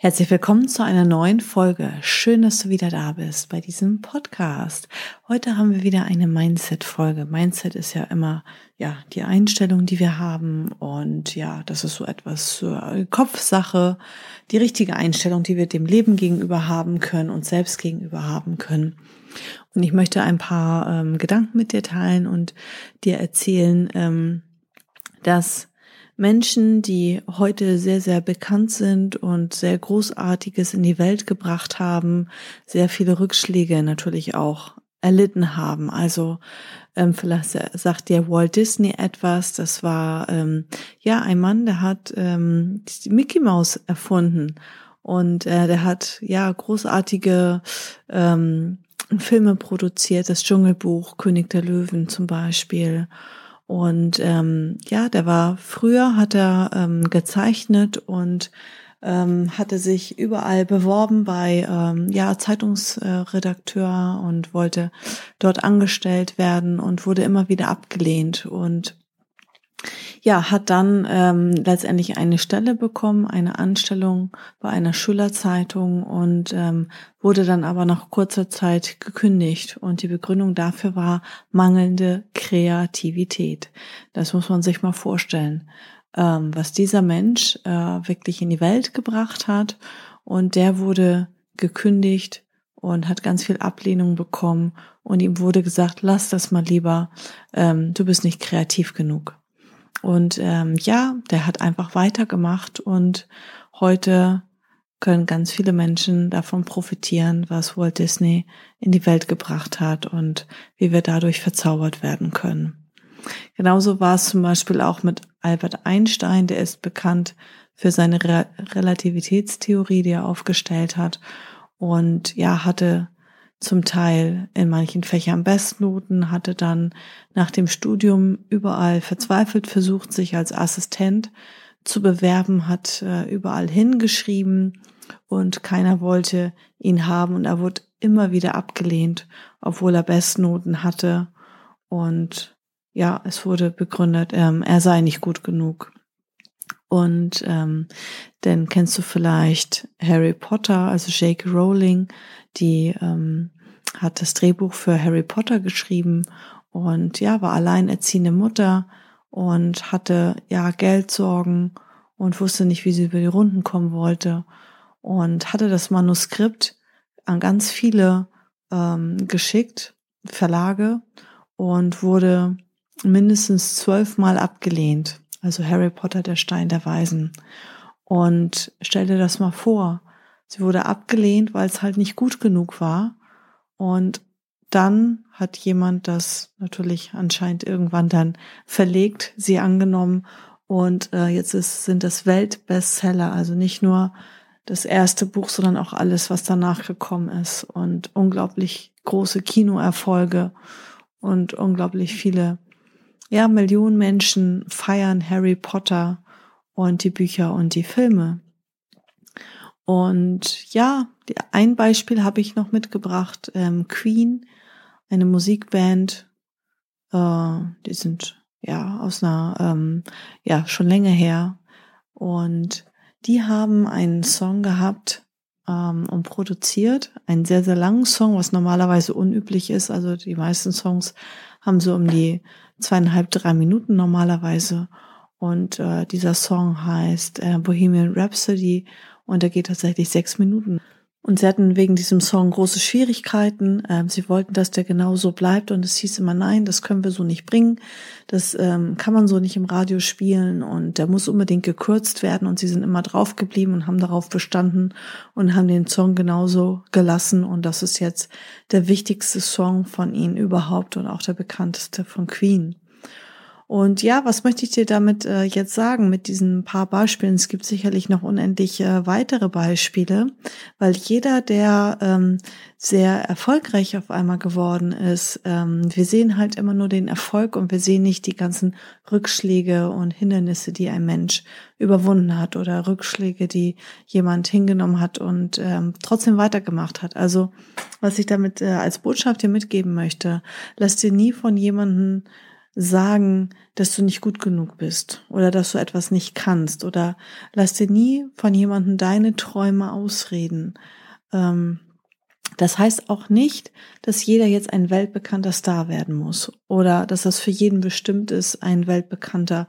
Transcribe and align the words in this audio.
Herzlich 0.00 0.30
willkommen 0.30 0.68
zu 0.68 0.84
einer 0.84 1.04
neuen 1.04 1.40
Folge. 1.40 1.92
Schön, 2.02 2.42
dass 2.42 2.60
du 2.60 2.68
wieder 2.68 2.88
da 2.88 3.10
bist 3.10 3.48
bei 3.48 3.60
diesem 3.60 4.00
Podcast. 4.00 4.88
Heute 5.26 5.56
haben 5.56 5.74
wir 5.74 5.82
wieder 5.82 6.04
eine 6.04 6.28
Mindset-Folge. 6.28 7.24
Mindset 7.24 7.74
ist 7.74 7.94
ja 7.94 8.04
immer, 8.04 8.44
ja, 8.76 8.98
die 9.12 9.24
Einstellung, 9.24 9.86
die 9.86 9.98
wir 9.98 10.20
haben. 10.20 10.70
Und 10.78 11.34
ja, 11.34 11.64
das 11.66 11.82
ist 11.82 11.96
so 11.96 12.06
etwas 12.06 12.62
äh, 12.62 13.06
Kopfsache, 13.06 13.98
die 14.52 14.58
richtige 14.58 14.94
Einstellung, 14.94 15.42
die 15.42 15.56
wir 15.56 15.66
dem 15.66 15.84
Leben 15.84 16.14
gegenüber 16.14 16.68
haben 16.68 17.00
können 17.00 17.30
und 17.30 17.44
selbst 17.44 17.78
gegenüber 17.78 18.22
haben 18.22 18.56
können. 18.56 18.94
Und 19.74 19.82
ich 19.82 19.92
möchte 19.92 20.22
ein 20.22 20.38
paar 20.38 21.00
ähm, 21.00 21.18
Gedanken 21.18 21.58
mit 21.58 21.72
dir 21.72 21.82
teilen 21.82 22.28
und 22.28 22.54
dir 23.02 23.18
erzählen, 23.18 23.88
ähm, 23.94 24.42
dass 25.24 25.67
Menschen, 26.18 26.82
die 26.82 27.22
heute 27.28 27.78
sehr, 27.78 28.00
sehr 28.00 28.20
bekannt 28.20 28.72
sind 28.72 29.16
und 29.16 29.54
sehr 29.54 29.78
Großartiges 29.78 30.74
in 30.74 30.82
die 30.82 30.98
Welt 30.98 31.26
gebracht 31.26 31.78
haben, 31.78 32.28
sehr 32.66 32.88
viele 32.88 33.20
Rückschläge 33.20 33.82
natürlich 33.84 34.34
auch 34.34 34.74
erlitten 35.00 35.56
haben. 35.56 35.90
Also 35.90 36.38
ähm, 36.96 37.14
vielleicht 37.14 37.50
sagt 37.78 38.08
der 38.08 38.28
Walt 38.28 38.56
Disney 38.56 38.94
etwas. 38.98 39.52
Das 39.52 39.84
war 39.84 40.28
ähm, 40.28 40.64
ja 40.98 41.22
ein 41.22 41.38
Mann, 41.38 41.66
der 41.66 41.80
hat 41.80 42.12
ähm, 42.16 42.82
die 43.04 43.10
Mickey 43.10 43.38
Mouse 43.38 43.80
erfunden 43.86 44.56
und 45.02 45.46
äh, 45.46 45.68
der 45.68 45.84
hat 45.84 46.18
ja 46.20 46.50
großartige 46.50 47.62
ähm, 48.08 48.78
Filme 49.18 49.54
produziert, 49.54 50.28
das 50.28 50.42
Dschungelbuch, 50.42 51.16
König 51.16 51.48
der 51.50 51.62
Löwen 51.62 52.08
zum 52.08 52.26
Beispiel. 52.26 53.06
Und 53.68 54.18
ähm, 54.18 54.78
ja, 54.88 55.10
der 55.10 55.26
war 55.26 55.58
früher, 55.58 56.16
hat 56.16 56.34
er 56.34 56.70
ähm, 56.74 57.10
gezeichnet 57.10 57.98
und 57.98 58.50
ähm, 59.02 59.58
hatte 59.58 59.78
sich 59.78 60.18
überall 60.18 60.64
beworben 60.64 61.24
bei 61.24 61.66
ähm, 61.68 62.08
ja 62.10 62.38
Zeitungsredakteur 62.38 64.22
und 64.24 64.54
wollte 64.54 64.90
dort 65.38 65.64
angestellt 65.64 66.38
werden 66.38 66.80
und 66.80 67.06
wurde 67.06 67.22
immer 67.22 67.50
wieder 67.50 67.68
abgelehnt. 67.68 68.46
Und 68.46 68.96
ja, 70.22 70.50
hat 70.50 70.70
dann 70.70 71.06
ähm, 71.08 71.52
letztendlich 71.52 72.16
eine 72.16 72.38
Stelle 72.38 72.74
bekommen, 72.74 73.26
eine 73.26 73.58
Anstellung 73.58 74.32
bei 74.58 74.70
einer 74.70 74.92
Schülerzeitung 74.92 76.02
und 76.02 76.52
ähm, 76.52 76.90
wurde 77.20 77.44
dann 77.44 77.64
aber 77.64 77.84
nach 77.84 78.10
kurzer 78.10 78.50
Zeit 78.50 79.00
gekündigt. 79.00 79.76
Und 79.76 80.02
die 80.02 80.08
Begründung 80.08 80.54
dafür 80.54 80.96
war 80.96 81.22
mangelnde 81.50 82.24
Kreativität. 82.34 83.70
Das 84.12 84.32
muss 84.32 84.48
man 84.48 84.62
sich 84.62 84.82
mal 84.82 84.92
vorstellen, 84.92 85.70
ähm, 86.16 86.50
was 86.54 86.72
dieser 86.72 87.02
Mensch 87.02 87.58
äh, 87.64 87.70
wirklich 87.70 88.42
in 88.42 88.50
die 88.50 88.60
Welt 88.60 88.94
gebracht 88.94 89.46
hat. 89.46 89.78
Und 90.24 90.56
der 90.56 90.78
wurde 90.78 91.28
gekündigt 91.56 92.44
und 92.74 93.08
hat 93.08 93.22
ganz 93.22 93.44
viel 93.44 93.58
Ablehnung 93.58 94.14
bekommen 94.14 94.72
und 95.02 95.20
ihm 95.20 95.38
wurde 95.38 95.62
gesagt, 95.62 96.02
lass 96.02 96.28
das 96.28 96.50
mal 96.50 96.62
lieber, 96.62 97.10
ähm, 97.54 97.94
du 97.94 98.04
bist 98.04 98.24
nicht 98.24 98.40
kreativ 98.40 98.94
genug. 98.94 99.38
Und 100.02 100.38
ähm, 100.40 100.76
ja, 100.80 101.16
der 101.30 101.46
hat 101.46 101.60
einfach 101.60 101.94
weitergemacht 101.94 102.80
und 102.80 103.28
heute 103.78 104.42
können 105.00 105.26
ganz 105.26 105.52
viele 105.52 105.72
Menschen 105.72 106.30
davon 106.30 106.64
profitieren, 106.64 107.46
was 107.48 107.76
Walt 107.76 107.98
Disney 107.98 108.46
in 108.80 108.90
die 108.90 109.06
Welt 109.06 109.28
gebracht 109.28 109.80
hat 109.80 110.06
und 110.06 110.46
wie 110.76 110.92
wir 110.92 111.02
dadurch 111.02 111.40
verzaubert 111.40 112.02
werden 112.02 112.32
können. 112.32 112.90
Genauso 113.56 114.00
war 114.00 114.14
es 114.14 114.26
zum 114.26 114.42
Beispiel 114.42 114.80
auch 114.80 115.02
mit 115.02 115.22
Albert 115.40 115.86
Einstein, 115.86 116.46
der 116.46 116.58
ist 116.58 116.82
bekannt 116.82 117.34
für 117.74 117.92
seine 117.92 118.22
Re 118.22 118.46
Relativitätstheorie, 118.58 120.02
die 120.02 120.10
er 120.10 120.26
aufgestellt 120.26 120.96
hat 120.96 121.20
und 121.78 122.34
ja, 122.34 122.64
hatte 122.64 123.08
zum 123.60 123.84
Teil 123.84 124.48
in 124.54 124.68
manchen 124.68 125.02
Fächern 125.02 125.44
Bestnoten, 125.44 126.30
hatte 126.30 126.54
dann 126.54 126.94
nach 127.34 127.50
dem 127.50 127.66
Studium 127.66 128.38
überall 128.48 129.00
verzweifelt 129.00 129.66
versucht, 129.66 130.12
sich 130.12 130.36
als 130.36 130.52
Assistent 130.52 131.32
zu 131.84 132.02
bewerben, 132.02 132.68
hat 132.68 133.02
äh, 133.02 133.24
überall 133.24 133.68
hingeschrieben 133.68 134.80
und 135.26 135.62
keiner 135.62 136.00
wollte 136.00 136.52
ihn 136.78 137.06
haben 137.06 137.34
und 137.34 137.46
er 137.46 137.58
wurde 137.58 137.82
immer 138.00 138.30
wieder 138.30 138.54
abgelehnt, 138.54 139.26
obwohl 139.60 139.94
er 139.94 140.02
Bestnoten 140.02 140.84
hatte 140.84 141.28
und 141.88 142.56
ja, 142.92 143.20
es 143.24 143.46
wurde 143.46 143.70
begründet, 143.70 144.32
ähm, 144.34 144.62
er 144.62 144.80
sei 144.80 145.00
nicht 145.00 145.20
gut 145.20 145.44
genug. 145.44 145.92
Und 146.88 147.44
ähm, 147.46 147.88
denn 148.44 148.68
kennst 148.68 148.96
du 148.96 149.02
vielleicht 149.02 149.88
Harry 150.00 150.32
Potter, 150.32 150.78
also 150.78 151.10
J.K. 151.10 151.50
Rowling, 151.50 152.08
die 152.56 152.94
ähm, 153.00 153.50
hat 153.96 154.20
das 154.22 154.34
Drehbuch 154.34 154.72
für 154.72 155.02
Harry 155.02 155.22
Potter 155.22 155.60
geschrieben 155.60 156.22
und 156.70 157.20
ja, 157.20 157.40
war 157.42 157.52
alleinerziehende 157.52 158.32
Mutter 158.32 158.88
und 159.30 159.92
hatte 159.92 160.36
ja 160.48 160.70
Geldsorgen 160.70 161.74
und 162.16 162.40
wusste 162.40 162.64
nicht, 162.64 162.84
wie 162.84 162.92
sie 162.92 163.04
über 163.04 163.18
die 163.18 163.26
Runden 163.26 163.64
kommen 163.64 163.92
wollte 163.92 164.44
und 165.00 165.52
hatte 165.52 165.68
das 165.68 165.90
Manuskript 165.90 166.76
an 167.24 167.40
ganz 167.40 167.70
viele 167.70 168.28
ähm, 168.70 169.28
geschickt, 169.28 169.94
Verlage 170.24 171.00
und 171.56 172.02
wurde 172.02 172.56
mindestens 173.04 173.76
zwölfmal 173.76 174.38
abgelehnt. 174.38 175.20
Also 175.40 175.64
Harry 175.64 175.90
Potter, 175.90 176.22
der 176.22 176.36
Stein 176.36 176.68
der 176.68 176.84
Weisen. 176.84 177.32
Und 178.04 178.72
stell 178.80 179.06
dir 179.06 179.18
das 179.18 179.38
mal 179.38 179.52
vor. 179.52 180.02
Sie 180.46 180.60
wurde 180.60 180.86
abgelehnt, 180.86 181.54
weil 181.54 181.66
es 181.66 181.82
halt 181.82 181.96
nicht 181.96 182.16
gut 182.16 182.40
genug 182.40 182.80
war. 182.80 183.16
Und 183.76 184.22
dann 184.70 185.24
hat 185.32 185.56
jemand 185.56 186.08
das 186.08 186.54
natürlich 186.58 187.12
anscheinend 187.14 187.64
irgendwann 187.64 188.08
dann 188.08 188.36
verlegt, 188.66 189.32
sie 189.36 189.58
angenommen 189.58 190.26
und 190.66 191.14
äh, 191.14 191.28
jetzt 191.28 191.54
ist, 191.54 191.84
sind 191.84 192.04
das 192.04 192.26
Weltbestseller, 192.26 193.32
also 193.32 193.54
nicht 193.54 193.82
nur 193.82 194.12
das 194.66 194.84
erste 194.84 195.24
Buch, 195.24 195.48
sondern 195.48 195.78
auch 195.78 195.94
alles, 195.94 196.28
was 196.28 196.42
danach 196.42 196.86
gekommen 196.86 197.30
ist 197.30 197.64
und 197.64 198.10
unglaublich 198.14 198.92
große 199.04 199.40
Kinoerfolge 199.40 200.52
und 201.20 201.54
unglaublich 201.54 202.14
viele 202.14 202.58
ja, 203.28 203.48
Millionen 203.48 203.98
Menschen 203.98 204.64
feiern 204.68 205.28
Harry 205.28 205.56
Potter 205.56 206.22
und 206.74 207.04
die 207.04 207.10
Bücher 207.10 207.52
und 207.52 207.74
die 207.74 207.82
Filme. 207.82 208.40
Und 209.84 210.72
ja, 210.72 211.08
ein 211.50 211.76
Beispiel 211.76 212.22
habe 212.22 212.40
ich 212.40 212.54
noch 212.54 212.72
mitgebracht. 212.72 213.50
Ähm, 213.54 213.88
Queen, 213.88 214.46
eine 215.08 215.24
Musikband, 215.24 216.28
äh, 217.12 217.58
die 217.86 217.94
sind 217.94 218.42
ja 218.60 219.00
aus 219.00 219.22
einer, 219.22 219.56
ähm, 219.58 220.04
ja, 220.42 220.66
schon 220.66 220.88
länger 220.88 221.10
her. 221.10 221.58
Und 222.12 222.84
die 223.24 223.42
haben 223.42 223.86
einen 223.86 224.22
Song 224.22 224.62
gehabt 224.62 225.24
ähm, 225.66 226.06
und 226.10 226.24
produziert, 226.24 227.12
einen 227.26 227.44
sehr, 227.44 227.64
sehr 227.64 227.76
langen 227.76 228.06
Song, 228.06 228.36
was 228.36 228.52
normalerweise 228.52 229.14
unüblich 229.14 229.70
ist. 229.70 229.90
Also 229.90 230.16
die 230.16 230.34
meisten 230.34 230.72
Songs 230.72 231.14
haben 231.68 231.80
so 231.80 231.94
um 231.94 232.08
die 232.08 232.40
zweieinhalb, 232.80 233.30
drei 233.30 233.54
Minuten 233.54 233.94
normalerweise. 233.94 234.88
Und 235.38 235.78
äh, 235.78 236.04
dieser 236.06 236.34
Song 236.34 236.84
heißt 236.84 237.40
äh, 237.40 237.58
Bohemian 237.58 238.14
Rhapsody 238.14 238.86
und 239.26 239.42
er 239.42 239.50
geht 239.50 239.66
tatsächlich 239.66 240.08
sechs 240.08 240.38
Minuten. 240.38 240.80
Und 241.28 241.40
sie 241.40 241.46
hatten 241.46 241.76
wegen 241.76 241.94
diesem 241.94 242.22
Song 242.22 242.52
große 242.52 242.80
Schwierigkeiten. 242.80 243.82
Ähm, 243.90 244.08
sie 244.08 244.30
wollten, 244.30 244.54
dass 244.54 244.70
der 244.70 244.84
genau 244.84 245.14
so 245.14 245.32
bleibt 245.32 245.70
und 245.70 245.84
es 245.84 245.98
hieß 245.98 246.20
immer, 246.20 246.32
nein, 246.32 246.64
das 246.64 246.80
können 246.80 247.04
wir 247.04 247.10
so 247.10 247.22
nicht 247.22 247.44
bringen. 247.44 247.82
Das 248.28 248.56
ähm, 248.58 248.96
kann 248.96 249.12
man 249.12 249.28
so 249.28 249.38
nicht 249.38 249.54
im 249.54 249.66
Radio 249.66 250.00
spielen 250.00 250.62
und 250.62 250.96
der 250.96 251.06
muss 251.06 251.28
unbedingt 251.28 251.64
gekürzt 251.64 252.22
werden. 252.22 252.48
Und 252.48 252.58
sie 252.58 252.66
sind 252.66 252.82
immer 252.82 253.02
drauf 253.02 253.36
geblieben 253.36 253.74
und 253.74 253.86
haben 253.86 253.98
darauf 253.98 254.30
bestanden 254.30 254.94
und 255.34 255.54
haben 255.54 255.68
den 255.68 255.86
Song 255.86 256.14
genauso 256.14 256.82
gelassen. 256.92 257.44
Und 257.44 257.66
das 257.66 257.82
ist 257.82 257.98
jetzt 257.98 258.30
der 258.70 258.88
wichtigste 258.88 259.42
Song 259.42 259.84
von 259.84 260.14
ihnen 260.14 260.38
überhaupt 260.38 260.96
und 260.96 261.06
auch 261.06 261.20
der 261.20 261.34
bekannteste 261.34 262.06
von 262.06 262.26
Queen. 262.26 262.76
Und 263.68 264.02
ja, 264.02 264.24
was 264.24 264.44
möchte 264.44 264.64
ich 264.64 264.70
dir 264.70 264.86
damit 264.86 265.26
äh, 265.26 265.42
jetzt 265.42 265.74
sagen 265.74 266.08
mit 266.08 266.26
diesen 266.26 266.64
paar 266.64 266.86
Beispielen? 266.86 267.34
Es 267.34 267.48
gibt 267.48 267.66
sicherlich 267.66 268.08
noch 268.08 268.22
unendlich 268.22 268.80
äh, 268.80 269.06
weitere 269.06 269.50
Beispiele, 269.50 270.28
weil 270.78 270.96
jeder, 270.96 271.42
der 271.42 271.98
ähm, 272.00 272.38
sehr 272.78 273.24
erfolgreich 273.24 273.98
auf 273.98 274.10
einmal 274.10 274.38
geworden 274.38 274.92
ist, 274.92 275.42
ähm, 275.44 275.82
wir 275.94 276.06
sehen 276.06 276.38
halt 276.38 276.56
immer 276.56 276.72
nur 276.72 276.88
den 276.88 277.08
Erfolg 277.08 277.56
und 277.56 277.70
wir 277.70 277.78
sehen 277.78 278.02
nicht 278.04 278.24
die 278.24 278.36
ganzen 278.36 278.74
Rückschläge 279.12 279.90
und 279.90 280.12
Hindernisse, 280.14 280.72
die 280.72 280.88
ein 280.88 281.04
Mensch 281.04 281.44
überwunden 281.76 282.38
hat 282.38 282.56
oder 282.56 282.86
Rückschläge, 282.86 283.48
die 283.48 283.76
jemand 284.06 284.48
hingenommen 284.48 284.98
hat 284.98 285.18
und 285.18 285.58
ähm, 285.58 285.92
trotzdem 286.02 286.38
weitergemacht 286.38 287.02
hat. 287.02 287.16
Also 287.16 287.52
was 288.00 288.18
ich 288.18 288.24
damit 288.24 288.62
äh, 288.62 288.68
als 288.68 289.00
Botschaft 289.00 289.42
dir 289.42 289.50
mitgeben 289.50 289.92
möchte, 289.92 290.42
lass 290.78 290.96
dir 290.96 291.12
nie 291.12 291.32
von 291.32 291.58
jemandem 291.58 292.22
sagen, 292.80 293.50
dass 293.74 293.96
du 293.96 294.04
nicht 294.04 294.20
gut 294.20 294.38
genug 294.38 294.78
bist 294.78 295.24
oder 295.28 295.50
dass 295.50 295.72
du 295.72 295.78
etwas 295.78 296.12
nicht 296.12 296.36
kannst 296.36 296.84
oder 296.84 297.16
lass 297.52 297.72
dir 297.72 297.90
nie 297.90 298.26
von 298.36 298.54
jemandem 298.54 298.96
deine 298.96 299.34
Träume 299.34 299.92
ausreden. 299.92 300.74
Ähm, 301.32 301.80
das 302.56 302.78
heißt 302.78 303.10
auch 303.10 303.28
nicht, 303.30 303.72
dass 304.02 304.24
jeder 304.24 304.46
jetzt 304.46 304.72
ein 304.72 304.90
weltbekannter 304.90 305.50
Star 305.50 305.88
werden 305.88 306.14
muss 306.14 306.52
oder 306.68 307.04
dass 307.04 307.22
das 307.22 307.40
für 307.40 307.50
jeden 307.50 307.80
bestimmt 307.80 308.30
ist, 308.30 308.62
ein 308.62 308.86
weltbekannter 308.86 309.66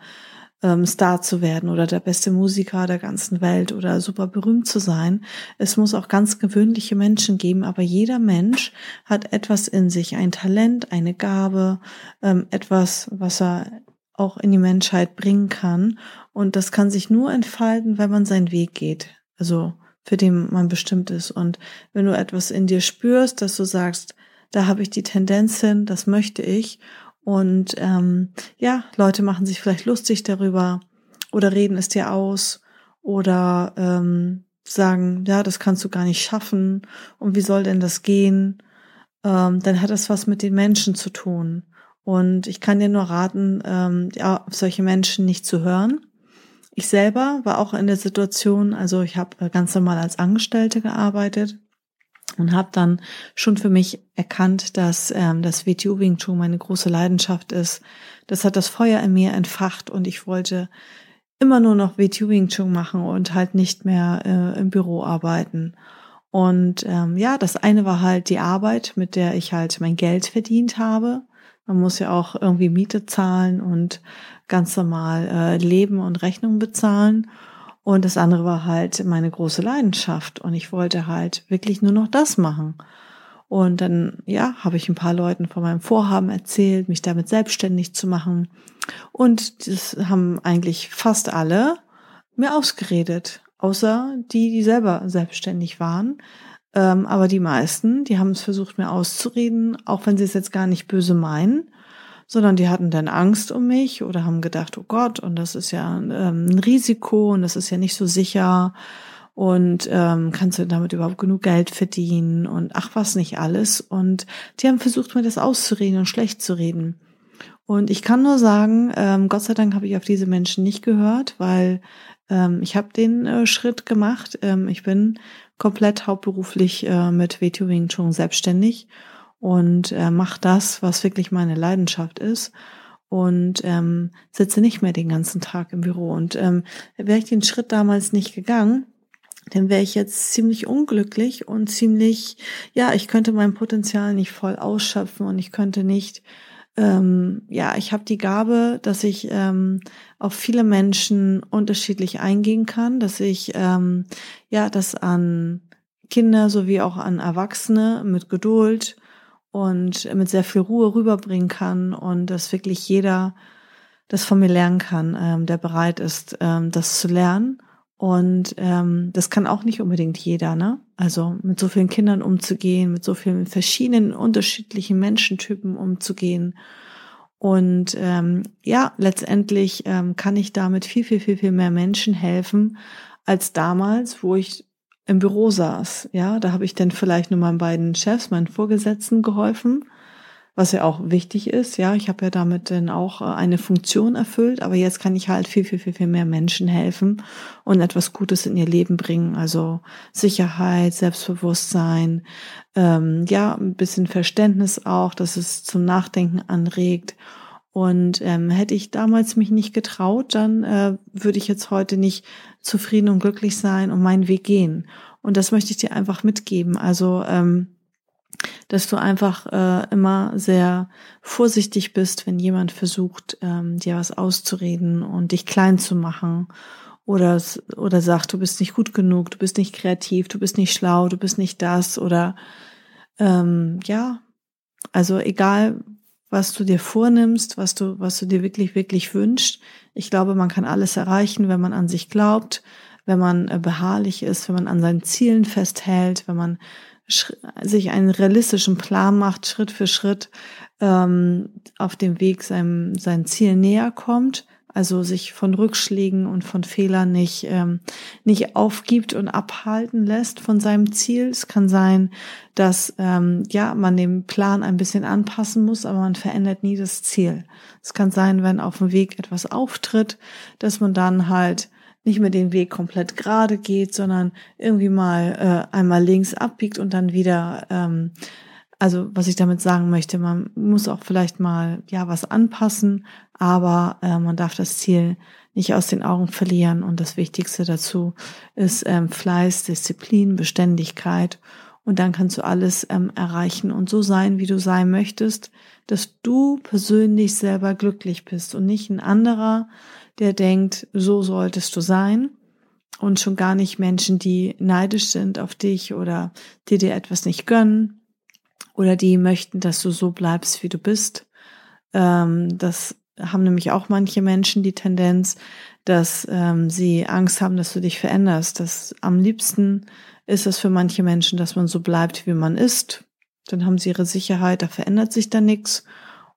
ähm, 0.61 0.85
Star 0.85 1.21
zu 1.21 1.41
werden 1.41 1.69
oder 1.69 1.87
der 1.87 1.99
beste 1.99 2.31
Musiker 2.31 2.85
der 2.85 2.99
ganzen 2.99 3.41
Welt 3.41 3.71
oder 3.71 4.01
super 4.01 4.27
berühmt 4.27 4.67
zu 4.67 4.79
sein. 4.79 5.23
Es 5.57 5.77
muss 5.77 5.93
auch 5.93 6.07
ganz 6.07 6.39
gewöhnliche 6.39 6.95
Menschen 6.95 7.37
geben, 7.37 7.63
aber 7.63 7.81
jeder 7.81 8.19
Mensch 8.19 8.73
hat 9.05 9.31
etwas 9.33 9.67
in 9.67 9.89
sich, 9.89 10.15
ein 10.15 10.31
Talent, 10.31 10.91
eine 10.91 11.13
Gabe, 11.13 11.79
ähm, 12.21 12.47
etwas, 12.51 13.07
was 13.11 13.41
er 13.41 13.81
auch 14.13 14.37
in 14.37 14.51
die 14.51 14.57
Menschheit 14.57 15.15
bringen 15.15 15.49
kann. 15.49 15.97
Und 16.33 16.55
das 16.55 16.71
kann 16.71 16.91
sich 16.91 17.09
nur 17.09 17.31
entfalten, 17.31 17.97
wenn 17.97 18.09
man 18.09 18.25
seinen 18.25 18.51
Weg 18.51 18.73
geht. 18.73 19.09
Also 19.37 19.73
für 20.03 20.17
den 20.17 20.51
man 20.51 20.67
bestimmt 20.67 21.11
ist. 21.11 21.31
Und 21.31 21.59
wenn 21.93 22.05
du 22.05 22.17
etwas 22.17 22.51
in 22.51 22.67
dir 22.67 22.81
spürst, 22.81 23.41
dass 23.41 23.55
du 23.55 23.63
sagst, 23.63 24.15
da 24.51 24.65
habe 24.65 24.81
ich 24.81 24.89
die 24.89 25.03
Tendenz 25.03 25.61
hin, 25.61 25.85
das 25.85 26.07
möchte 26.07 26.41
ich 26.41 26.79
und 27.23 27.75
ähm, 27.77 28.33
ja, 28.57 28.83
Leute 28.95 29.23
machen 29.23 29.45
sich 29.45 29.61
vielleicht 29.61 29.85
lustig 29.85 30.23
darüber 30.23 30.79
oder 31.31 31.51
reden 31.51 31.77
es 31.77 31.89
dir 31.89 32.11
aus 32.11 32.61
oder 33.01 33.73
ähm, 33.77 34.45
sagen, 34.63 35.25
ja, 35.27 35.43
das 35.43 35.59
kannst 35.59 35.83
du 35.83 35.89
gar 35.89 36.05
nicht 36.05 36.23
schaffen 36.23 36.81
und 37.17 37.35
wie 37.35 37.41
soll 37.41 37.63
denn 37.63 37.79
das 37.79 38.03
gehen? 38.03 38.61
Ähm, 39.23 39.59
dann 39.59 39.81
hat 39.81 39.89
das 39.89 40.09
was 40.09 40.27
mit 40.27 40.41
den 40.41 40.53
Menschen 40.53 40.95
zu 40.95 41.09
tun. 41.09 41.63
Und 42.03 42.47
ich 42.47 42.61
kann 42.61 42.79
dir 42.79 42.89
nur 42.89 43.03
raten, 43.03 43.61
ähm, 43.65 44.09
ja, 44.15 44.43
auf 44.45 44.55
solche 44.55 44.81
Menschen 44.81 45.25
nicht 45.25 45.45
zu 45.45 45.59
hören. 45.61 45.99
Ich 46.73 46.87
selber 46.87 47.41
war 47.43 47.59
auch 47.59 47.73
in 47.73 47.87
der 47.87 47.97
Situation, 47.97 48.73
also 48.73 49.01
ich 49.01 49.17
habe 49.17 49.37
äh, 49.45 49.49
ganz 49.49 49.75
normal 49.75 49.97
als 49.97 50.17
Angestellte 50.17 50.81
gearbeitet 50.81 51.59
und 52.37 52.53
habe 52.53 52.69
dann 52.71 53.01
schon 53.35 53.57
für 53.57 53.69
mich 53.69 53.99
erkannt, 54.15 54.77
dass 54.77 55.11
ähm, 55.15 55.41
das 55.41 55.65
WTU 55.65 55.99
Wing 55.99 56.17
Chun 56.17 56.37
meine 56.37 56.57
große 56.57 56.89
Leidenschaft 56.89 57.51
ist. 57.51 57.81
Das 58.27 58.45
hat 58.45 58.55
das 58.55 58.67
Feuer 58.67 59.01
in 59.01 59.13
mir 59.13 59.33
entfacht 59.33 59.89
und 59.89 60.07
ich 60.07 60.27
wollte 60.27 60.69
immer 61.39 61.59
nur 61.59 61.75
noch 61.75 61.97
WTU 61.97 62.29
Wing 62.29 62.49
Chun 62.49 62.71
machen 62.71 63.01
und 63.01 63.33
halt 63.33 63.55
nicht 63.55 63.85
mehr 63.85 64.21
äh, 64.25 64.59
im 64.59 64.69
Büro 64.69 65.03
arbeiten. 65.03 65.75
Und 66.31 66.85
ähm, 66.87 67.17
ja, 67.17 67.37
das 67.37 67.55
eine 67.55 67.85
war 67.85 68.01
halt 68.01 68.29
die 68.29 68.39
Arbeit, 68.39 68.93
mit 68.95 69.15
der 69.15 69.33
ich 69.35 69.53
halt 69.53 69.81
mein 69.81 69.95
Geld 69.95 70.27
verdient 70.27 70.77
habe. 70.77 71.23
Man 71.65 71.79
muss 71.79 71.99
ja 71.99 72.11
auch 72.11 72.35
irgendwie 72.39 72.69
Miete 72.69 73.05
zahlen 73.05 73.61
und 73.61 74.01
ganz 74.47 74.75
normal 74.75 75.27
äh, 75.27 75.57
leben 75.57 75.99
und 75.99 76.21
Rechnungen 76.21 76.59
bezahlen. 76.59 77.29
Und 77.89 78.05
das 78.05 78.17
andere 78.17 78.45
war 78.45 78.65
halt 78.65 79.03
meine 79.03 79.31
große 79.31 79.63
Leidenschaft. 79.63 80.39
Und 80.39 80.53
ich 80.53 80.71
wollte 80.71 81.07
halt 81.07 81.43
wirklich 81.47 81.81
nur 81.81 81.91
noch 81.91 82.07
das 82.07 82.37
machen. 82.37 82.75
Und 83.47 83.81
dann, 83.81 84.19
ja, 84.27 84.53
habe 84.59 84.77
ich 84.77 84.89
ein 84.89 84.93
paar 84.95 85.15
Leuten 85.15 85.47
von 85.47 85.63
meinem 85.63 85.81
Vorhaben 85.81 86.29
erzählt, 86.29 86.87
mich 86.87 87.01
damit 87.01 87.27
selbstständig 87.27 87.95
zu 87.95 88.05
machen. 88.05 88.47
Und 89.11 89.65
das 89.67 89.97
haben 90.07 90.39
eigentlich 90.43 90.91
fast 90.91 91.33
alle 91.33 91.77
mir 92.35 92.55
ausgeredet. 92.55 93.41
Außer 93.57 94.17
die, 94.31 94.51
die 94.51 94.61
selber 94.61 95.01
selbstständig 95.07 95.79
waren. 95.79 96.19
Ähm, 96.75 97.07
aber 97.07 97.27
die 97.27 97.39
meisten, 97.39 98.03
die 98.03 98.19
haben 98.19 98.29
es 98.29 98.41
versucht, 98.41 98.77
mir 98.77 98.91
auszureden, 98.91 99.77
auch 99.87 100.05
wenn 100.05 100.15
sie 100.15 100.25
es 100.25 100.35
jetzt 100.35 100.51
gar 100.51 100.67
nicht 100.67 100.87
böse 100.87 101.15
meinen 101.15 101.71
sondern 102.29 102.55
die 102.55 102.69
hatten 102.69 102.91
dann 102.91 103.07
Angst 103.07 103.51
um 103.51 103.67
mich 103.67 104.03
oder 104.03 104.23
haben 104.23 104.39
gedacht, 104.39 104.77
oh 104.77 104.85
Gott, 104.87 105.19
und 105.19 105.35
das 105.35 105.55
ist 105.55 105.71
ja 105.71 105.97
ähm, 105.97 106.45
ein 106.45 106.59
Risiko 106.59 107.33
und 107.33 107.41
das 107.41 107.55
ist 107.55 107.71
ja 107.71 107.77
nicht 107.77 107.95
so 107.95 108.05
sicher 108.05 108.73
und 109.33 109.89
ähm, 109.91 110.31
kannst 110.31 110.59
du 110.59 110.67
damit 110.67 110.93
überhaupt 110.93 111.17
genug 111.17 111.41
Geld 111.41 111.71
verdienen 111.71 112.45
und 112.45 112.75
ach 112.75 112.91
was 112.93 113.15
nicht 113.15 113.39
alles. 113.39 113.81
Und 113.81 114.27
die 114.59 114.67
haben 114.67 114.79
versucht, 114.79 115.15
mir 115.15 115.23
das 115.23 115.39
auszureden 115.39 115.97
und 115.97 116.05
schlecht 116.05 116.41
zu 116.41 116.53
reden. 116.53 116.99
Und 117.65 117.89
ich 117.89 118.03
kann 118.03 118.21
nur 118.21 118.37
sagen, 118.37 118.91
ähm, 118.95 119.27
Gott 119.27 119.41
sei 119.41 119.55
Dank 119.55 119.73
habe 119.73 119.87
ich 119.87 119.97
auf 119.97 120.05
diese 120.05 120.27
Menschen 120.27 120.63
nicht 120.63 120.83
gehört, 120.83 121.35
weil 121.39 121.81
ähm, 122.29 122.61
ich 122.61 122.75
habe 122.75 122.89
den 122.93 123.25
äh, 123.25 123.47
Schritt 123.47 123.85
gemacht. 123.87 124.37
Ähm, 124.43 124.67
ich 124.67 124.83
bin 124.83 125.17
komplett 125.57 126.05
hauptberuflich 126.05 126.85
äh, 126.85 127.11
mit 127.11 127.41
WTO 127.41 127.67
Wing 127.67 127.87
Chun 127.87 128.11
selbstständig 128.11 128.87
und 129.39 129.91
äh, 129.91 130.11
mache 130.11 130.39
das, 130.41 130.81
was 130.81 131.03
wirklich 131.03 131.31
meine 131.31 131.55
Leidenschaft 131.55 132.19
ist 132.19 132.51
und 133.09 133.61
ähm, 133.63 134.11
sitze 134.31 134.61
nicht 134.61 134.81
mehr 134.81 134.93
den 134.93 135.09
ganzen 135.09 135.41
Tag 135.41 135.73
im 135.73 135.81
Büro. 135.81 136.11
Und 136.11 136.35
ähm, 136.35 136.63
wäre 136.97 137.17
ich 137.17 137.25
den 137.25 137.41
Schritt 137.41 137.71
damals 137.71 138.13
nicht 138.13 138.35
gegangen, 138.35 138.85
dann 139.51 139.69
wäre 139.69 139.81
ich 139.81 139.95
jetzt 139.95 140.33
ziemlich 140.33 140.67
unglücklich 140.67 141.47
und 141.47 141.67
ziemlich, 141.67 142.37
ja, 142.73 142.93
ich 142.93 143.07
könnte 143.07 143.31
mein 143.31 143.55
Potenzial 143.55 144.13
nicht 144.13 144.31
voll 144.31 144.55
ausschöpfen 144.55 145.25
und 145.25 145.39
ich 145.39 145.51
könnte 145.51 145.83
nicht, 145.83 146.21
ähm, 146.77 147.43
ja, 147.49 147.75
ich 147.75 147.91
habe 147.91 148.05
die 148.05 148.19
Gabe, 148.19 148.79
dass 148.83 149.03
ich 149.03 149.27
ähm, 149.31 149.79
auf 150.19 150.33
viele 150.33 150.63
Menschen 150.63 151.41
unterschiedlich 151.41 152.19
eingehen 152.19 152.67
kann, 152.67 152.99
dass 152.99 153.19
ich, 153.19 153.53
ähm, 153.55 154.05
ja, 154.49 154.69
das 154.69 154.93
an 154.93 155.61
Kinder 156.11 156.49
sowie 156.49 156.81
auch 156.81 156.97
an 156.97 157.19
Erwachsene 157.19 158.03
mit 158.05 158.29
Geduld 158.29 158.97
und 159.51 160.13
mit 160.13 160.29
sehr 160.29 160.43
viel 160.43 160.61
Ruhe 160.61 160.93
rüberbringen 160.93 161.47
kann 161.47 161.93
und 161.93 162.27
dass 162.27 162.51
wirklich 162.51 162.87
jeder 162.87 163.35
das 164.07 164.25
von 164.25 164.39
mir 164.39 164.49
lernen 164.49 164.79
kann, 164.79 165.17
ähm, 165.19 165.45
der 165.45 165.57
bereit 165.57 165.99
ist, 165.99 166.37
ähm, 166.41 166.71
das 166.71 166.99
zu 166.99 167.07
lernen. 167.07 167.61
Und 167.97 168.55
ähm, 168.57 169.11
das 169.13 169.29
kann 169.29 169.45
auch 169.45 169.63
nicht 169.63 169.81
unbedingt 169.81 170.17
jeder, 170.17 170.55
ne? 170.55 170.79
Also 170.95 171.35
mit 171.41 171.59
so 171.59 171.67
vielen 171.67 171.89
Kindern 171.89 172.21
umzugehen, 172.21 172.93
mit 172.93 173.03
so 173.03 173.13
vielen 173.13 173.45
verschiedenen 173.45 174.13
unterschiedlichen 174.13 174.97
Menschentypen 174.99 175.75
umzugehen. 175.75 176.55
Und 177.39 177.95
ähm, 177.99 178.43
ja, 178.63 178.93
letztendlich 178.97 179.83
ähm, 179.85 180.15
kann 180.15 180.37
ich 180.37 180.53
damit 180.53 180.85
viel, 180.85 181.03
viel, 181.03 181.19
viel, 181.19 181.37
viel 181.37 181.51
mehr 181.51 181.71
Menschen 181.71 182.13
helfen 182.13 182.77
als 183.25 183.53
damals, 183.53 184.23
wo 184.23 184.35
ich 184.35 184.68
im 185.09 185.17
Büro 185.17 185.49
saß. 185.49 186.09
Ja, 186.13 186.39
da 186.39 186.51
habe 186.51 186.65
ich 186.65 186.75
dann 186.75 186.91
vielleicht 186.91 187.31
nur 187.31 187.39
meinen 187.39 187.57
beiden 187.57 187.95
Chefs, 187.95 188.29
meinen 188.29 188.45
Vorgesetzten 188.45 189.23
geholfen, 189.23 189.85
was 190.55 190.71
ja 190.71 190.83
auch 190.83 190.99
wichtig 191.03 191.49
ist. 191.49 191.77
Ja, 191.77 191.95
ich 191.95 192.09
habe 192.09 192.25
ja 192.25 192.29
damit 192.29 192.69
dann 192.69 192.89
auch 192.89 193.21
äh, 193.21 193.25
eine 193.25 193.57
Funktion 193.57 194.15
erfüllt, 194.15 194.61
aber 194.61 194.75
jetzt 194.75 194.99
kann 194.99 195.15
ich 195.15 195.27
halt 195.27 195.47
viel, 195.47 195.63
viel, 195.63 195.79
viel, 195.79 195.93
viel 195.93 196.05
mehr 196.05 196.25
Menschen 196.25 196.67
helfen 196.67 197.23
und 197.63 197.81
etwas 197.81 198.13
Gutes 198.13 198.45
in 198.45 198.55
ihr 198.55 198.67
Leben 198.67 198.97
bringen. 198.97 199.35
Also 199.35 199.79
Sicherheit, 200.11 200.93
Selbstbewusstsein, 200.93 202.21
ähm, 202.75 203.25
ja, 203.27 203.55
ein 203.55 203.73
bisschen 203.73 204.05
Verständnis 204.05 204.85
auch, 204.85 205.15
dass 205.15 205.37
es 205.37 205.63
zum 205.63 205.85
Nachdenken 205.85 206.43
anregt. 206.47 207.15
Und 207.79 208.19
ähm, 208.21 208.49
hätte 208.49 208.75
ich 208.75 208.91
damals 208.91 209.37
mich 209.37 209.51
nicht 209.51 209.73
getraut, 209.73 210.35
dann 210.35 210.65
äh, 210.65 210.97
würde 211.13 211.37
ich 211.37 211.47
jetzt 211.47 211.71
heute 211.71 211.95
nicht 211.95 212.25
zufrieden 212.59 213.07
und 213.07 213.19
glücklich 213.19 213.57
sein 213.57 213.89
und 213.89 214.01
meinen 214.01 214.27
Weg 214.27 214.43
gehen. 214.43 214.89
Und 215.21 215.37
das 215.37 215.53
möchte 215.53 215.71
ich 215.71 215.77
dir 215.77 215.93
einfach 215.93 216.25
mitgeben. 216.25 216.75
Also, 216.75 217.23
ähm, 217.25 217.67
dass 218.67 218.87
du 218.87 218.97
einfach 218.97 219.45
äh, 219.45 219.87
immer 219.91 220.33
sehr 220.35 220.89
vorsichtig 221.21 221.93
bist, 221.93 222.27
wenn 222.27 222.37
jemand 222.37 222.73
versucht, 222.73 223.37
ähm, 223.39 223.77
dir 223.77 223.95
was 223.95 224.11
auszureden 224.11 225.01
und 225.01 225.31
dich 225.31 225.45
klein 225.45 225.79
zu 225.79 225.95
machen 225.95 226.49
oder 227.05 227.41
oder 227.77 228.01
sagt, 228.01 228.33
du 228.33 228.39
bist 228.39 228.59
nicht 228.59 228.73
gut 228.73 228.93
genug, 228.93 229.31
du 229.31 229.37
bist 229.37 229.57
nicht 229.57 229.73
kreativ, 229.73 230.27
du 230.27 230.37
bist 230.37 230.57
nicht 230.57 230.73
schlau, 230.73 231.07
du 231.07 231.15
bist 231.15 231.37
nicht 231.37 231.61
das 231.61 231.97
oder 231.97 232.35
ähm, 233.19 233.79
ja, 233.85 234.19
also 234.91 235.17
egal 235.17 235.79
was 236.29 236.53
du 236.53 236.63
dir 236.63 236.79
vornimmst, 236.79 237.57
was 237.57 237.75
du, 237.75 237.99
was 237.99 238.19
du 238.19 238.25
dir 238.25 238.43
wirklich, 238.43 238.75
wirklich 238.75 239.13
wünschst. 239.13 239.59
Ich 239.93 240.09
glaube, 240.09 240.35
man 240.35 240.49
kann 240.49 240.65
alles 240.65 240.97
erreichen, 240.97 241.49
wenn 241.49 241.61
man 241.61 241.73
an 241.73 241.87
sich 241.87 242.09
glaubt, 242.09 242.63
wenn 243.05 243.19
man 243.19 243.47
äh, 243.47 243.59
beharrlich 243.59 244.23
ist, 244.23 244.47
wenn 244.47 244.55
man 244.55 244.67
an 244.67 244.81
seinen 244.81 245.03
Zielen 245.03 245.45
festhält, 245.45 246.27
wenn 246.27 246.35
man 246.35 246.59
sich 247.63 247.89
einen 247.89 248.11
realistischen 248.11 248.77
Plan 248.77 249.17
macht, 249.17 249.47
Schritt 249.47 249.71
für 249.71 249.87
Schritt, 249.87 250.29
ähm, 250.79 251.49
auf 251.79 251.95
dem 251.95 252.19
Weg 252.19 252.43
seinem, 252.43 252.95
sein 252.95 253.25
Ziel 253.25 253.55
näher 253.55 253.91
kommt, 253.91 254.45
also 254.73 255.01
sich 255.03 255.33
von 255.33 255.53
Rückschlägen 255.55 256.27
und 256.27 256.43
von 256.43 256.63
Fehlern 256.63 257.11
nicht, 257.11 257.45
ähm, 257.49 257.79
nicht 258.23 258.55
aufgibt 258.55 259.13
und 259.13 259.27
abhalten 259.27 260.05
lässt 260.05 260.39
von 260.39 260.59
seinem 260.59 260.91
Ziel. 260.91 261.29
Es 261.29 261.47
kann 261.47 261.67
sein, 261.69 262.11
dass 262.55 262.93
ähm, 262.99 263.43
ja 263.49 263.73
man 263.73 263.97
den 263.97 264.25
Plan 264.25 264.61
ein 264.61 264.77
bisschen 264.77 265.05
anpassen 265.05 265.63
muss, 265.63 265.85
aber 265.85 265.99
man 265.99 266.15
verändert 266.15 266.63
nie 266.63 266.77
das 266.77 267.01
Ziel. 267.01 267.45
Es 267.81 267.93
kann 267.93 268.11
sein, 268.11 268.43
wenn 268.43 268.59
auf 268.59 268.77
dem 268.77 268.91
Weg 268.91 269.17
etwas 269.17 269.45
auftritt, 269.47 270.17
dass 270.59 270.79
man 270.79 270.93
dann 270.93 271.29
halt 271.29 271.69
nicht 272.03 272.19
mehr 272.19 272.29
den 272.29 272.53
Weg 272.53 272.69
komplett 272.69 273.17
gerade 273.17 273.57
geht, 273.57 273.93
sondern 273.93 274.31
irgendwie 274.57 274.89
mal 274.89 275.67
äh, 275.71 275.75
einmal 275.75 276.03
links 276.03 276.33
abbiegt 276.33 276.79
und 276.79 276.93
dann 276.93 277.11
wieder 277.11 277.65
ähm, 277.69 278.11
also 278.79 279.09
was 279.13 279.27
ich 279.27 279.35
damit 279.35 279.59
sagen 279.59 279.89
möchte, 279.89 280.17
man 280.17 280.51
muss 280.55 280.87
auch 280.87 281.03
vielleicht 281.03 281.39
mal 281.41 281.83
ja 281.89 282.07
was 282.07 282.23
anpassen, 282.23 283.05
aber 283.33 283.97
äh, 284.01 284.17
man 284.17 284.37
darf 284.37 284.55
das 284.55 284.77
Ziel 284.77 285.17
nicht 285.53 285.73
aus 285.73 285.87
den 285.87 286.01
Augen 286.01 286.29
verlieren. 286.29 286.81
Und 286.83 287.01
das 287.01 287.17
Wichtigste 287.17 287.65
dazu 287.65 288.13
ist 288.55 288.83
ähm, 288.87 289.09
Fleiß, 289.09 289.63
Disziplin, 289.63 290.37
Beständigkeit. 290.37 291.39
Und 291.83 291.99
dann 291.99 292.13
kannst 292.13 292.37
du 292.37 292.43
alles 292.43 292.87
ähm, 292.89 293.11
erreichen 293.15 293.71
und 293.71 293.89
so 293.89 294.01
sein, 294.01 294.37
wie 294.37 294.45
du 294.45 294.59
sein 294.59 294.89
möchtest, 294.89 295.51
dass 295.87 296.21
du 296.21 296.59
persönlich 296.63 297.35
selber 297.35 297.75
glücklich 297.75 298.23
bist 298.23 298.55
und 298.55 298.65
nicht 298.65 298.89
ein 298.89 299.01
anderer, 299.01 299.67
der 300.19 300.33
denkt, 300.33 300.87
so 300.93 301.21
solltest 301.21 301.75
du 301.75 301.81
sein. 301.81 302.29
Und 302.99 303.19
schon 303.19 303.35
gar 303.35 303.55
nicht 303.55 303.79
Menschen, 303.79 304.19
die 304.19 304.55
neidisch 304.59 305.09
sind 305.09 305.39
auf 305.39 305.55
dich 305.55 305.93
oder 305.93 306.33
die 306.67 306.77
dir 306.77 306.93
etwas 306.93 307.25
nicht 307.25 307.47
gönnen 307.47 307.98
oder 308.79 308.95
die 308.95 309.17
möchten, 309.17 309.59
dass 309.59 309.81
du 309.81 309.91
so 309.91 310.11
bleibst, 310.11 310.63
wie 310.63 310.69
du 310.69 310.77
bist. 310.77 311.27
Ähm, 311.93 312.57
das 312.57 312.95
haben 313.19 313.43
nämlich 313.43 313.71
auch 313.71 313.89
manche 313.89 314.21
Menschen 314.21 314.63
die 314.63 314.73
Tendenz, 314.73 315.35
dass 315.83 316.25
ähm, 316.31 316.69
sie 316.69 317.05
Angst 317.05 317.41
haben, 317.41 317.57
dass 317.57 317.73
du 317.73 317.81
dich 317.81 317.99
veränderst. 317.99 318.61
Das 318.61 318.95
am 319.01 319.19
liebsten 319.19 319.85
ist 320.27 320.47
es 320.47 320.59
für 320.59 320.69
manche 320.69 321.03
Menschen, 321.03 321.37
dass 321.37 321.57
man 321.57 321.67
so 321.67 321.81
bleibt, 321.81 322.25
wie 322.25 322.33
man 322.33 322.55
ist. 322.55 323.03
Dann 323.47 323.65
haben 323.65 323.79
sie 323.79 323.89
ihre 323.89 324.05
Sicherheit, 324.05 324.61
da 324.61 324.69
verändert 324.69 325.11
sich 325.11 325.29
da 325.29 325.41
nichts. 325.41 325.83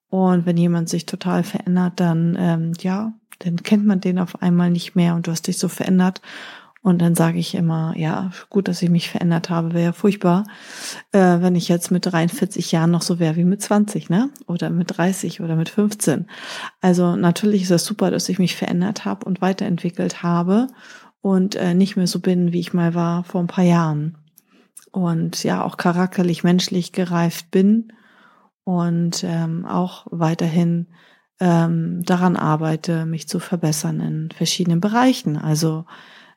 Und 0.09 0.45
wenn 0.45 0.57
jemand 0.57 0.89
sich 0.89 1.07
total 1.07 1.45
verändert, 1.45 2.01
dann 2.01 2.37
ähm, 2.37 2.73
ja, 2.81 3.13
dann 3.39 3.63
kennt 3.63 3.87
man 3.87 4.01
den 4.01 4.19
auf 4.19 4.43
einmal 4.43 4.71
nicht 4.71 4.97
mehr 4.97 5.15
und 5.15 5.29
du 5.29 5.31
hast 5.31 5.47
dich 5.47 5.59
so 5.59 5.69
verändert. 5.69 6.21
Und 6.83 7.01
dann 7.01 7.15
sage 7.15 7.39
ich 7.39 7.55
immer, 7.55 7.95
ja, 7.97 8.33
gut, 8.51 8.67
dass 8.67 8.83
ich 8.83 8.91
mich 8.91 9.09
verändert 9.09 9.51
habe, 9.51 9.73
wäre 9.73 9.85
ja 9.85 9.93
furchtbar, 9.93 10.45
äh, 11.13 11.41
wenn 11.41 11.55
ich 11.55 11.69
jetzt 11.69 11.93
mit 11.93 12.07
43 12.07 12.73
Jahren 12.73 12.91
noch 12.91 13.03
so 13.03 13.21
wäre 13.21 13.37
wie 13.37 13.45
mit 13.45 13.63
20, 13.63 14.11
ne? 14.11 14.31
Oder 14.47 14.69
mit 14.69 14.97
30 14.97 15.41
oder 15.41 15.55
mit 15.55 15.69
15. 15.69 16.27
Also 16.81 17.15
natürlich 17.15 17.63
ist 17.63 17.71
es 17.71 17.85
super, 17.85 18.11
dass 18.11 18.29
ich 18.29 18.41
mich 18.41 18.57
verändert 18.57 19.05
habe 19.05 19.25
und 19.27 19.41
weiterentwickelt 19.41 20.25
habe 20.25 20.67
und 21.21 21.55
äh, 21.55 21.73
nicht 21.75 21.97
mehr 21.97 22.09
so 22.09 22.19
bin, 22.19 22.53
wie 22.53 22.61
ich 22.61 22.75
mal 22.75 22.95
war 22.95 23.23
vor 23.23 23.41
ein 23.41 23.47
paar 23.47 23.65
Jahren. 23.65 24.19
Und 24.91 25.45
ja, 25.45 25.65
auch 25.65 25.77
charakterlich, 25.77 26.43
menschlich 26.43 26.93
gereift 26.93 27.53
bin 27.53 27.93
und 28.65 29.23
ähm, 29.25 29.65
auch 29.67 30.07
weiterhin 30.11 30.89
ähm, 31.39 32.03
daran 32.03 32.37
arbeite, 32.37 33.07
mich 33.07 33.29
zu 33.29 33.39
verbessern 33.39 34.01
in 34.01 34.31
verschiedenen 34.33 34.81
Bereichen. 34.81 35.37
Also 35.37 35.87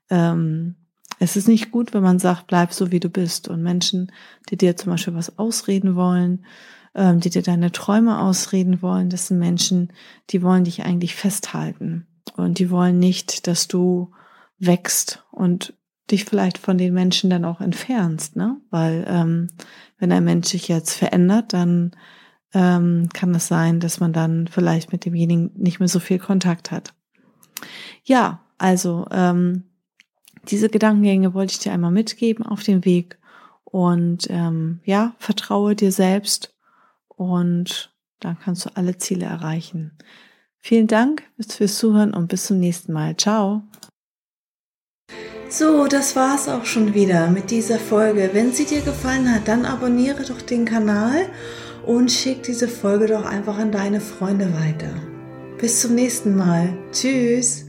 ähm, 0.10 0.76
es 1.20 1.36
ist 1.36 1.48
nicht 1.48 1.72
gut, 1.72 1.94
wenn 1.94 2.04
man 2.04 2.20
sagt, 2.20 2.48
bleib 2.48 2.74
so 2.74 2.92
wie 2.92 3.00
du 3.00 3.10
bist. 3.10 3.48
Und 3.48 3.64
Menschen, 3.64 4.12
die 4.50 4.58
dir 4.58 4.76
zum 4.76 4.92
Beispiel 4.92 5.16
was 5.16 5.38
ausreden 5.38 5.96
wollen, 5.96 6.46
ähm, 6.94 7.20
die 7.20 7.30
dir 7.30 7.42
deine 7.42 7.72
Träume 7.72 8.20
ausreden 8.20 8.82
wollen, 8.82 9.10
das 9.10 9.28
sind 9.28 9.40
Menschen, 9.40 9.94
die 10.30 10.42
wollen 10.42 10.66
dich 10.66 10.84
eigentlich 10.84 11.16
festhalten. 11.16 12.08
Und 12.36 12.60
die 12.60 12.70
wollen 12.70 13.00
nicht, 13.00 13.48
dass 13.48 13.68
du 13.68 14.12
wächst 14.60 15.24
und 15.32 15.74
dich 16.12 16.26
vielleicht 16.26 16.58
von 16.58 16.78
den 16.78 16.94
Menschen 16.94 17.30
dann 17.30 17.46
auch 17.46 17.62
entfernst, 17.62 18.36
ne? 18.36 18.58
Weil 18.70 19.06
ähm, 19.08 19.48
wenn 19.98 20.12
ein 20.12 20.24
Mensch 20.24 20.48
sich 20.48 20.68
jetzt 20.68 20.94
verändert, 20.94 21.54
dann 21.54 21.92
ähm, 22.54 23.10
kann 23.14 23.34
es 23.34 23.48
sein, 23.48 23.80
dass 23.80 24.00
man 24.00 24.14
dann 24.14 24.48
vielleicht 24.48 24.92
mit 24.92 25.06
demjenigen 25.06 25.52
nicht 25.56 25.80
mehr 25.80 25.90
so 25.90 26.00
viel 26.00 26.20
Kontakt 26.20 26.72
hat. 26.72 26.94
Ja, 28.04 28.42
also 28.58 29.08
ähm, 29.12 29.64
diese 30.50 30.70
Gedankengänge 30.70 31.34
wollte 31.34 31.54
ich 31.54 31.60
dir 31.60 31.72
einmal 31.72 31.92
mitgeben 31.92 32.46
auf 32.46 32.64
dem 32.64 32.86
Weg. 32.86 33.18
Und 33.64 34.28
ähm, 34.30 34.80
ja, 34.86 35.16
vertraue 35.20 35.76
dir 35.76 35.92
selbst 35.92 36.56
und 37.08 37.94
dann 38.20 38.38
kannst 38.40 38.66
du 38.66 38.70
alle 38.76 38.98
Ziele 38.98 39.26
erreichen. 39.26 39.98
Vielen 40.60 40.88
Dank 40.88 41.24
fürs 41.40 41.78
Zuhören 41.78 42.14
und 42.14 42.28
bis 42.28 42.46
zum 42.46 42.60
nächsten 42.60 42.94
Mal. 42.94 43.18
Ciao. 43.18 43.64
So, 45.50 45.88
das 45.88 46.16
war's 46.16 46.48
auch 46.50 46.66
schon 46.66 46.94
wieder 46.94 47.30
mit 47.30 47.52
dieser 47.52 47.78
Folge. 47.78 48.32
Wenn 48.34 48.52
sie 48.52 48.66
dir 48.66 48.82
gefallen 48.82 49.32
hat, 49.34 49.48
dann 49.48 49.66
abonniere 49.66 50.24
doch 50.24 50.42
den 50.42 50.66
Kanal 50.66 51.30
und 51.86 52.12
schick 52.12 52.44
diese 52.44 52.68
Folge 52.68 53.08
doch 53.08 53.26
einfach 53.26 53.58
an 53.58 53.72
deine 53.72 54.02
Freunde 54.02 54.52
weiter. 54.54 54.94
Bis 55.60 55.82
zum 55.82 55.96
nächsten 55.96 56.36
Mal. 56.36 56.76
Tschüss. 56.92 57.66